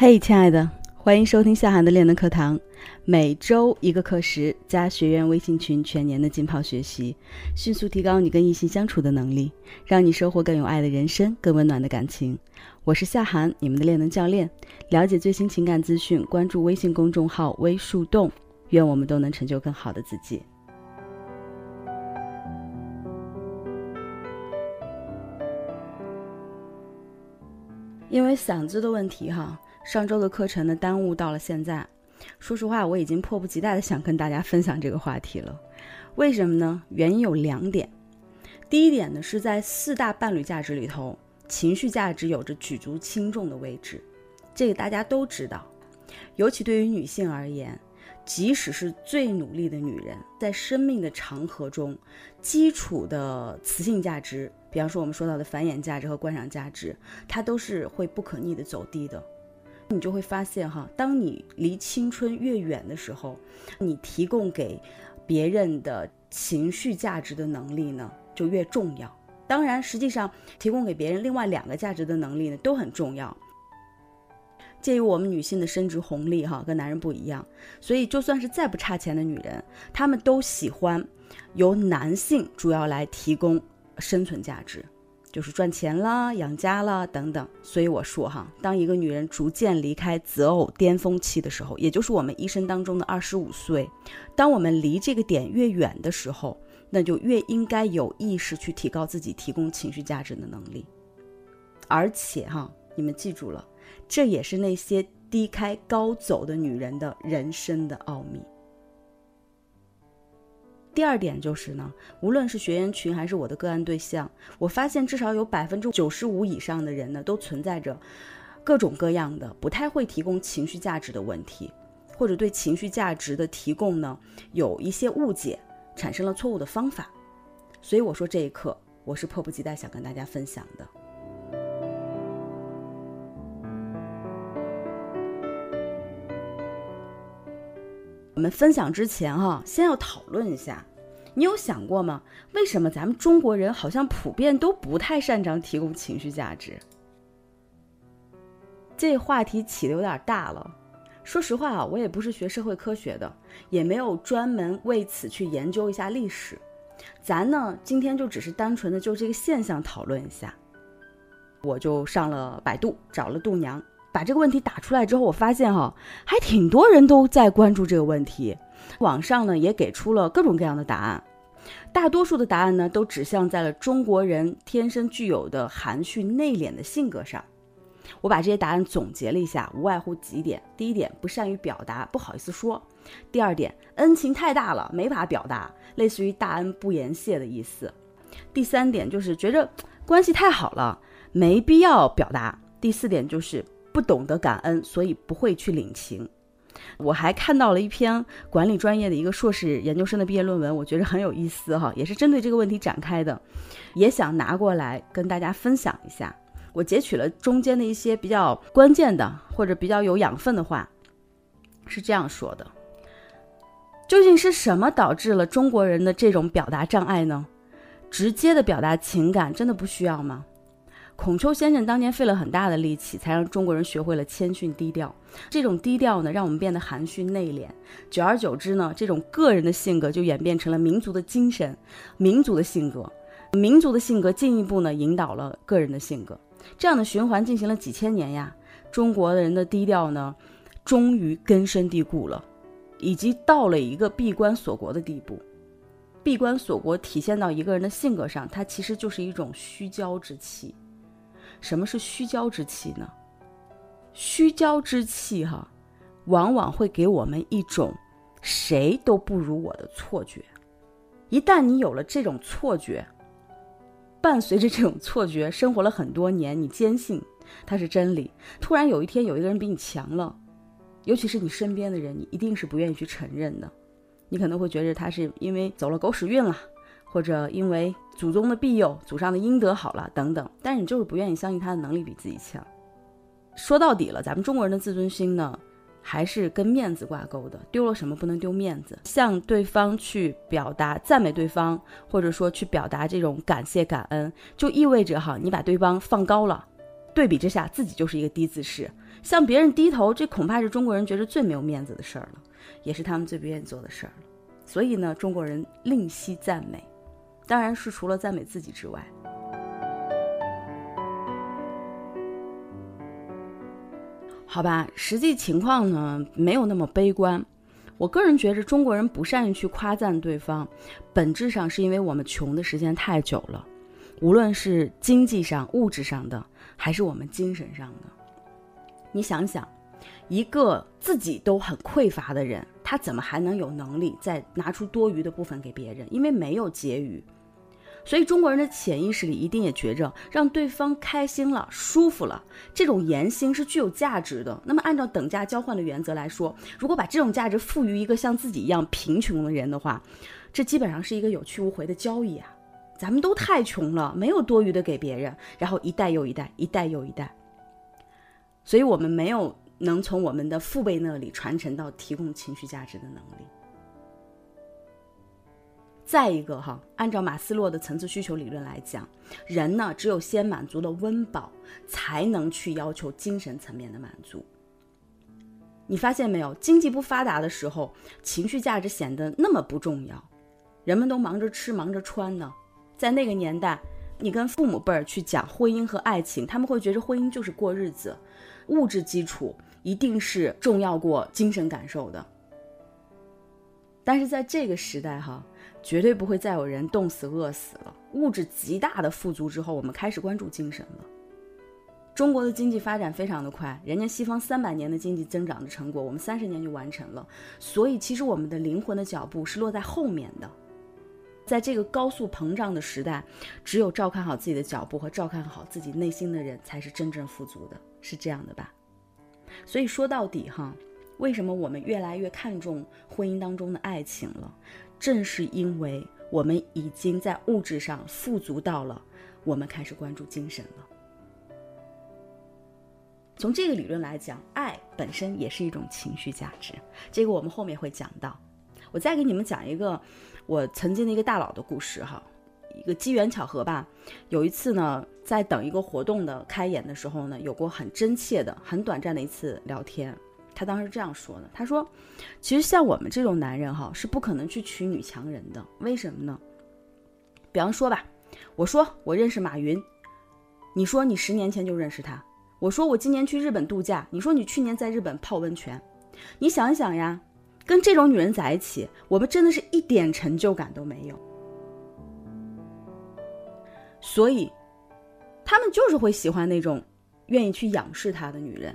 [0.00, 2.56] 嘿，亲爱的，欢迎收听夏涵的练能课堂，
[3.04, 7.16] 每周一个课时加学员微信群，全年的浸泡学习，
[7.56, 9.50] 迅速提高你跟异性相处的能力，
[9.84, 12.38] 让你收获更有爱的人生，更温暖的感情。
[12.84, 14.48] 我是夏涵，你们的练能教练。
[14.90, 18.30] 了解最新情感资讯，关注微信公众号“微树洞”。
[18.70, 20.40] 愿我们都能成就更好的自己。
[28.08, 29.60] 因为嗓子的问题，哈。
[29.88, 31.88] 上周的课程呢，耽误到了现在。
[32.38, 35.58] 说实话，我已经迫不及待的想跟大家分享这个话题了。
[36.16, 36.82] 为什么呢？
[36.90, 37.88] 原因有两点。
[38.68, 44.04] 第一点呢，是在四大伴侣价值里头，情绪价值有着举足轻重的位置，
[44.54, 45.66] 这个大家都知道。
[46.36, 47.80] 尤其对于女性而言，
[48.26, 51.96] 即使是最努力的女人，在生命的长河中，
[52.42, 56.94] 基础的雌性价值，比方说我们说到的繁衍价值和观赏价值，
[57.26, 59.24] 它都是会不可逆的走低的。
[59.88, 63.38] 你就会发现哈，当你离青春越远的时候，
[63.78, 64.78] 你提供给
[65.26, 69.10] 别人的情绪价值的能力呢就越重要。
[69.46, 73.34] 当然，实际上提供给别人另外两个价值的能力呢都很重要。
[74.80, 77.44] 鉴于我们女性的生殖红利哈跟男人不一样，
[77.80, 81.02] 所以就算是再不差钱的女人，她们都喜欢
[81.54, 83.60] 由男性主要来提供
[83.98, 84.84] 生存价值。
[85.30, 93.88] 就是赚钱啦、养家啦等等，所以我说哈，当一个女人逐渐离开择偶巅峰期的时候，也就是我们一生当中的二十五岁，
[94.34, 96.58] 当我们离这个点越远的时候，
[96.90, 100.86] 那就越应该有意识去提高自己提供情绪价值的能力。
[101.86, 103.66] 而且哈，你们记住了，
[104.08, 108.40] 这也是那些低开高走的女人的人生的奥秘。
[110.98, 117.96] 第二点就是呢，无论是学员群还是我的个案对象，我发现至少有百分之九十五以上的人呢，都存在着
[118.64, 121.72] 各种各样的不太会提供情绪价值的问题，
[122.16, 124.18] 或者对情绪价值的提供呢
[124.50, 125.56] 有一些误解，
[125.94, 127.08] 产生了错误的方法。
[127.80, 130.84] 所以我说这一刻我是迫不及待想跟大家分享的。
[138.38, 140.86] 我们分享之前哈，先要讨论一下。
[141.34, 142.22] 你有想过吗？
[142.52, 146.78] 为什么咱们中国人好像普遍都不太擅长提供情绪价值？
[148.96, 150.72] 这话题起的有点大了。
[151.24, 153.36] 说实话啊，我也不是学社会科学的，
[153.70, 156.56] 也没有专门为此去研究一下历史。
[157.20, 160.54] 咱呢，今天就只是单纯的就这个现象讨论一下。
[161.64, 163.82] 我就上了百度，找了度娘，
[164.18, 168.56] 把这个问题打出来之后，我发现哈，还挺多人都在关注这个问题。
[168.98, 171.22] 网上呢也给出了各种各样的答案。
[171.92, 177.44] 大多数的答案呢，都指向在了中国人天生具有的含蓄内敛的性格上。
[178.20, 182.76] 我把这些答案总结了一下，无外乎几点：第一点，不善于表达，不好意思说；
[183.30, 187.86] 第二点，恩情太大了，没法表达，类似于大恩不言谢的意思；
[188.52, 189.70] 第三点，就是觉着
[190.04, 190.98] 关系太好了，
[191.30, 193.64] 没必要表达；第四点，就是
[193.98, 196.28] 不懂得感恩，所以不会去领情。
[196.98, 203.40] 我还看到了一篇管理专业的一个硕士研究生的毕业论文，我觉得很有意思哈，也是针对这个问题展开的，
[203.96, 206.32] 也想拿过来跟大家分享一下。
[206.72, 210.88] 我截取了中间的一些比较关键的或者比较有养分的话，
[211.88, 212.64] 是这样说的：
[214.06, 217.44] 究竟是什么导致了中国人的这种表达障碍呢？
[218.08, 220.44] 直接的表达情感真的不需要吗？
[221.18, 225.12] 孔丘先生当年费了很大的力气，才让中国人学会了谦逊低调。
[225.50, 227.66] 这种低调呢，让我们变得含蓄内敛。
[228.08, 231.76] 久而久之呢，这种个人的性格就演变成了民族的精神、
[232.18, 233.12] 民族的性格。
[233.52, 236.38] 民族的性格进一步呢，引导了个人的性格。
[236.78, 238.54] 这样的循环进行了几千年呀，
[238.92, 240.32] 中国人的低调呢，
[240.84, 242.42] 终于根深蒂固了，
[243.00, 245.36] 以及到了一个闭关锁国的地步。
[246.22, 250.72] 闭关锁国体现到一个人的性格上，它其实就是一种虚骄之气。
[251.60, 253.10] 什么是虚骄之气呢？
[254.12, 255.68] 虚骄之气，哈，
[256.26, 257.92] 往往会给我们一种
[258.42, 260.44] 谁都不如我的错觉。
[261.28, 263.06] 一旦你有了这种错觉，
[264.20, 267.22] 伴随着这种错觉生活了很多年，你坚信
[267.66, 268.32] 它是真理。
[268.60, 270.34] 突然有一天有一个人比你强了，
[271.04, 273.70] 尤其是你身边的人，你一定是不愿意去承认的。
[274.28, 276.56] 你可能会觉得他是因为走了狗屎运了。
[277.10, 282.64] 或者因为祖宗的庇佑、祖上的阴德好了等等，但是你就是不愿意相信他的能力比自己强。
[283.56, 285.58] 说到底了，咱们中国人的自尊心呢，
[286.00, 287.58] 还是跟面子挂钩的。
[287.72, 288.98] 丢了什么不能丢面子？
[289.04, 296.64] 向对方去表达赞美对方，或者说去表达这种感谢感恩，就意味着哈，你把对方放高了。
[297.14, 298.88] 对比之下，自己就是一个低姿势，
[299.24, 302.42] 向别人低头，这恐怕是中国人觉得最没有面子的事儿了，
[302.84, 304.24] 也是他们最不愿意做的事儿了。
[304.64, 306.84] 所以呢，中国人吝惜赞美，
[307.48, 309.02] 当然是除了赞美自己之外。
[314.46, 317.44] 好吧，实际情况呢没有那么悲观。
[317.96, 320.68] 我个人觉着，中国人不善于去夸赞对方，
[321.14, 323.66] 本质上是因为我们穷的时间太久了，
[324.20, 326.44] 无论是经济上、物质上的，
[326.76, 328.08] 还是我们精神上的。
[329.10, 329.66] 你想想。
[330.28, 336.06] 一个自己都很匮乏的人，他怎么还能有能力再拿出多余的部分给别人？
[336.12, 337.22] 因为没有结余，
[338.04, 342.42] 所以中国人的潜意识里一定也觉着让对方开心了、舒服了，
[342.72, 344.60] 这种言行是具有价值的。
[344.64, 350.02] 那么按照等价交换的原则来说，如果把这种价值赋予一个像自己一样贫穷的人的话，
[350.52, 352.54] 这基本上是一个有去无回的交易啊！
[352.98, 357.34] 咱们都太穷了，没有多余的给别人，然后一代又一代，一代又一代，
[358.64, 359.54] 所以我们没有。
[359.80, 363.46] 能从我们的父辈那里传承到提供情绪价值的能力。
[366.08, 369.06] 再一个哈，按照马斯洛的层次需求理论来讲，
[369.46, 371.52] 人呢只有先满足了温饱，
[371.86, 374.42] 才能去要求精神层面的满足。
[375.86, 376.54] 你发现没有？
[376.54, 380.30] 经济不发达的时候，情绪价值显得那么不重要，
[380.86, 382.50] 人们都忙着吃忙着穿呢。
[382.96, 383.78] 在那个年代，
[384.18, 388.16] 你跟父母辈儿去讲婚姻和爱情，他们会觉得婚姻就是过日子，
[388.68, 389.54] 物质基础。
[389.82, 392.26] 一定是重要过精神感受的，
[394.04, 395.42] 但是在这个时代哈，
[395.82, 397.94] 绝对不会再有人冻死饿死了。
[398.12, 401.04] 物质极大的富足之后，我们开始关注精神了。
[402.14, 407.26] 中国的经济发展非常的快，人家西方三百年的经济增长的成果，我们三十年就完成了。
[407.60, 410.50] 所以其实我们的灵魂的脚步是落在后面的。
[411.46, 413.24] 在这个高速膨胀的时代，
[413.64, 418.72] 只有照看好自己的脚步和照看好自己内心的人，才是真正富足的，是这样的吧？
[419.64, 420.74] 所以说到底哈，
[421.18, 424.52] 为什么我们越来越看重婚姻当中的爱情了？
[424.98, 429.00] 正是因为我们已经在物质上富足到了，
[429.44, 430.86] 我们开始关注精神了。
[433.36, 436.74] 从这个理论来讲，爱本身也是一种情绪价值，
[437.12, 438.36] 这个我们后面会讲到。
[438.90, 440.00] 我再给你们讲一个
[440.46, 442.22] 我曾经的一个大佬的故事哈。
[442.74, 443.86] 一个机缘巧合吧，
[444.28, 450.16] 有一次呢，在等一个活动的开演的时候呢，有过很真切的、很短暂的一次聊天。
[450.58, 451.88] 他当时这样说的：“他说，
[452.40, 455.64] 其实像我们这种男人哈，是不可能去娶女强人的。
[455.78, 456.36] 为什么呢？
[457.52, 458.04] 比方说吧，
[458.56, 459.80] 我说我认识马云，
[460.74, 462.20] 你说你十年前就认识他；
[462.58, 465.80] 我说我今年去日本度假，你说你去年在日本泡温泉。
[466.40, 467.20] 你想一想呀，
[467.64, 471.16] 跟这种女人在一起，我们真的是一点成就感都没有。”
[474.02, 474.50] 所以，
[475.44, 476.82] 他们就是会喜欢那种
[477.26, 478.74] 愿意去仰视他的女人。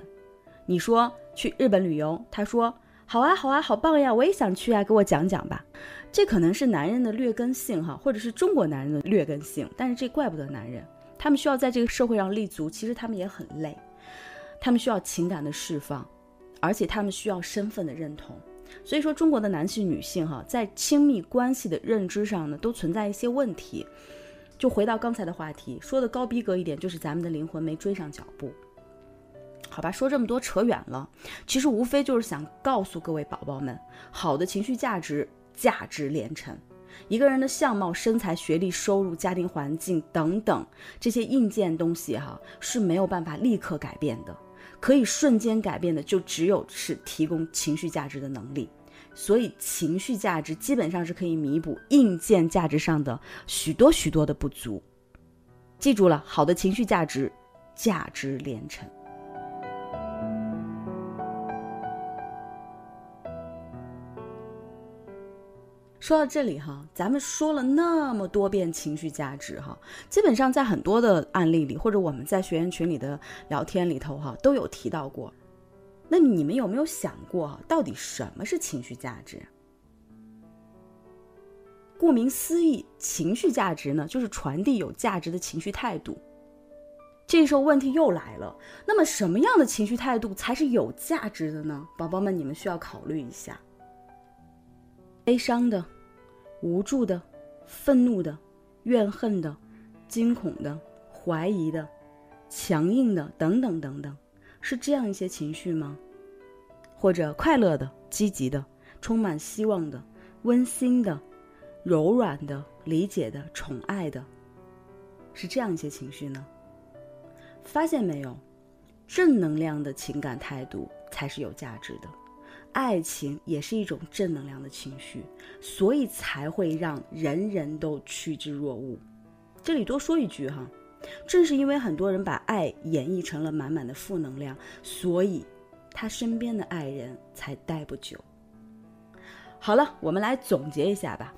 [0.66, 2.72] 你说去日本旅游，他说
[3.06, 5.64] 好啊好啊好棒呀，我也想去啊，给我讲讲吧。
[6.10, 9.68] 这可能是男人的劣根性哈，或者是中国男人的劣根性。
[9.76, 10.84] 但是这怪不得男人，
[11.18, 13.76] 他们需要在这个社会上立足，其实他们也很累，
[14.60, 16.06] 他们需要情感的释放，
[16.60, 18.34] 而且他们需要身份的认同。
[18.84, 23.86] 所以说，中国的男性、女性哈，在亲密关系的认知上呢，都存在一些问题。
[24.56, 28.52] 就回到刚才的话题，说的高逼格一点，就是咱们的灵魂没追上脚步。
[29.74, 31.08] 好吧，说这么多扯远了，
[31.48, 33.76] 其实无非就是想告诉各位宝宝们，
[34.12, 36.56] 好的情绪价值价值连城。
[37.08, 40.64] 一个人的相貌、身材、学历、收入、家庭环境等等
[41.00, 44.36] 这些硬件东西哈是没有办法立刻改变的，
[44.78, 48.70] 可以瞬间改变的就只有是提供情绪价值的能力。
[49.12, 54.80] 所以，情绪价值基本上是可以弥补硬件价值上的许多许多的不足。
[55.80, 57.32] 记住了，好的情绪价值，
[57.74, 58.88] 价值连城。
[66.04, 69.74] 说到这里哈，咱们说了那么多遍情绪价值哈，
[70.10, 73.18] 基本上在很多的案例里，或者我们在学员群里的
[73.48, 75.32] 聊天里头哈，都有提到过。
[76.06, 79.40] 那你们有没有想过，到底什么是情绪价值？
[81.98, 86.18] 顾名思义，情绪价值呢，就是传递有价值的情绪态度。
[87.26, 88.54] 这时候问题又来了，
[88.86, 91.88] 那么什么样的情绪态度才是有价值的呢？
[91.96, 93.58] 宝宝们，你们需要考虑一下：
[95.24, 95.82] 悲伤的、
[96.60, 97.20] 无助的、
[97.66, 98.36] 愤怒的、
[98.82, 99.56] 怨恨的、
[100.06, 100.78] 惊恐的、
[101.10, 101.88] 怀疑的、
[102.50, 104.14] 强硬的，等等等等。
[104.60, 105.98] 是这样一些情绪吗？
[106.94, 108.64] 或者快乐的、积极的、
[109.00, 110.02] 充满希望的、
[110.42, 111.18] 温馨的、
[111.82, 114.22] 柔软的、理解的、宠爱的，
[115.32, 116.46] 是这样一些情绪呢？
[117.62, 118.36] 发现没有？
[119.06, 122.08] 正能量的情感态度才是有价值的。
[122.74, 125.24] 爱情也是一种正能量的情绪，
[125.62, 128.98] 所以才会让人人都趋之若鹜。
[129.62, 130.68] 这里多说一句哈，
[131.26, 135.46] 正是因为很多人把爱演绎成了满满的负能量，所以
[135.90, 138.18] 他身边的爱人才待不久。
[139.58, 141.32] 好了，我们来总结一下吧。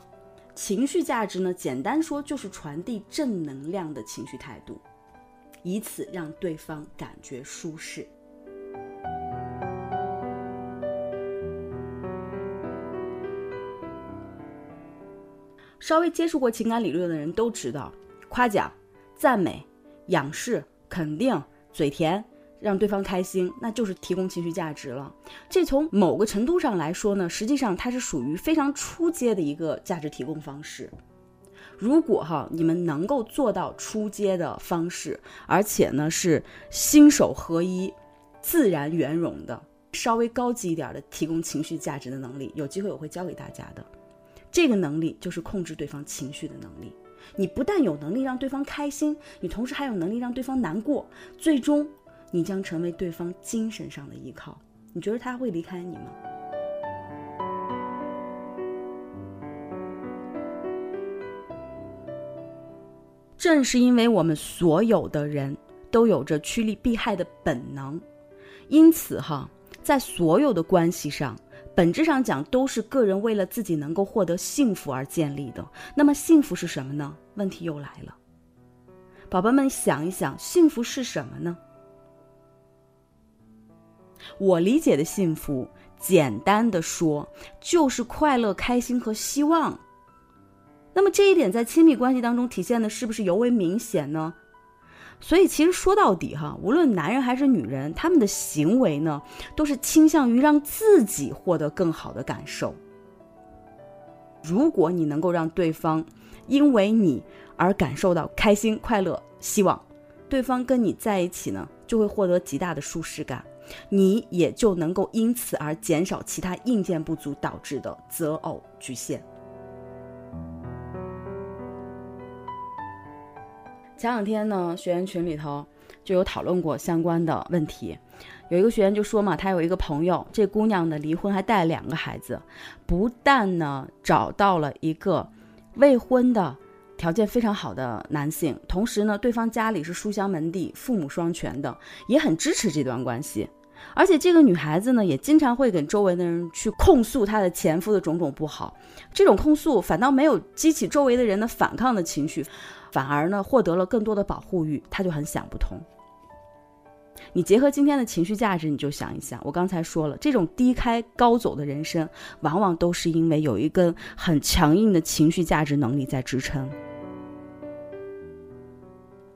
[0.55, 4.81] 情绪价值呢，简单说就是传递正能量的情绪态度，
[5.63, 8.09] 以此让对方感觉舒适。
[15.87, 17.93] 稍微接触过情感理论的人都知道，
[18.29, 18.69] 夸奖、
[19.15, 19.65] 赞美、
[20.09, 21.41] 仰视、肯定、
[21.73, 22.25] 嘴甜，
[22.59, 25.15] 让对方开心，那就是提供情绪价值了。
[25.49, 30.91] 这从某个程度上来说呢，实际上它是属于非常出阶的一个价值提供方式。
[31.79, 37.95] 如果哈你们能够做到出阶的方式，而且呢是心手合一、
[38.43, 39.63] 自然圆融的，
[39.93, 43.87] 稍微高级一点的提供情绪价值的能力，有机会我会教给大家的。
[44.57, 46.91] 这个能力就是控制对方情绪的能力。
[47.37, 51.07] 你不但有能力让对方开心，你同时还有能力让对方难过。
[51.37, 51.87] 最终，
[52.31, 54.59] 你将成为对方精神上的依靠。
[54.95, 56.11] 你觉得他会离开你吗？
[63.37, 65.55] 正是因为我们所有的人
[65.91, 68.01] 都有着趋利避害的本能，
[68.69, 69.47] 因此哈，
[69.83, 71.37] 在所有的关系上。
[71.77, 75.63] 本质上讲，都是个人为了自己能够获得幸福而建立的。
[75.95, 77.15] 那么，幸福是什么呢？
[77.35, 78.17] 问题又来了，
[79.29, 81.55] 宝宝们想一想，幸福是什么呢？
[84.39, 85.69] 我理解的幸福，
[85.99, 87.29] 简单的说，
[87.61, 89.79] 就是快乐、开心和希望。
[90.95, 94.33] 那么这一点在亲密关系当中体现的是不是尤为明显呢？
[95.19, 99.21] 所以，其实说到底，哈，无论男人还是女人，他们的行为呢，
[99.57, 102.75] 都是倾向于让自己获得更好的感受。
[104.43, 106.05] 如果你能够让对方
[106.47, 107.21] 因为你
[107.57, 109.81] 而感受到开心、快乐、希望，
[110.29, 113.45] 对方跟你在一起呢，就会获得极大的舒适感，
[113.89, 119.21] 你也就能够因此而减少其他硬件不足导致的择偶局限。
[123.97, 125.65] 前两天呢，学员群里头
[126.05, 127.97] 就有讨论过相关的问题。
[128.51, 132.41] 有一个学员就说嘛，他有一个朋友，这姑娘呢离婚还带两个孩子，
[132.85, 135.27] 不但呢找到了一个
[135.77, 136.55] 未婚的
[136.99, 141.77] 条件非常好的男性，同时呢对方家里是书香门第，父母双全的，
[142.07, 143.49] 也很支持这段关系。
[143.95, 148.77] 而且这个女孩子呢也经常会跟周围的人去控诉她的前夫的种种不好，
[149.13, 152.45] 这种控诉反倒没有激起周围的人的反抗的情绪。
[152.97, 155.79] 反而呢，获得了更多的保护欲，他就很想不通。
[157.35, 162.09] 你结合今天的情绪价值，你就想一想，我刚才说了，这种低开高走的人生，
[162.41, 166.67] 往往都是因为有一根很强硬的情绪价值能力在支撑。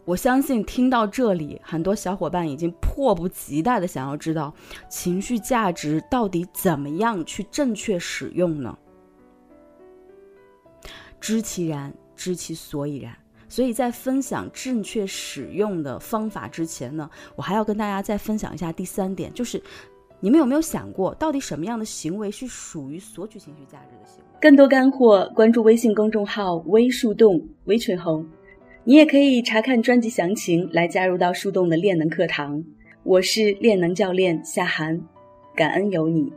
[0.06, 4.54] 我相信听到这里，很多小伙伴已经迫不及待的想要知道，
[4.88, 8.74] 情绪价值到底怎么样去正确使用呢？
[11.20, 13.14] 知其然，知其所以然。
[13.50, 19.60] 所以在分享正确使用的方法之前呢，我还要跟大家再分享一下第三点，就是
[20.20, 24.24] 你们有没有想过，到底什么样的行为是属于索取情绪价值的行为？
[24.40, 28.24] 更多干货，关注微信公众号“微树洞”微春红，
[28.84, 32.64] 你也可以查看专辑详情来加入到树洞的练能课堂。
[33.02, 35.00] 我是练能教练夏涵，
[35.56, 36.32] 感恩有你。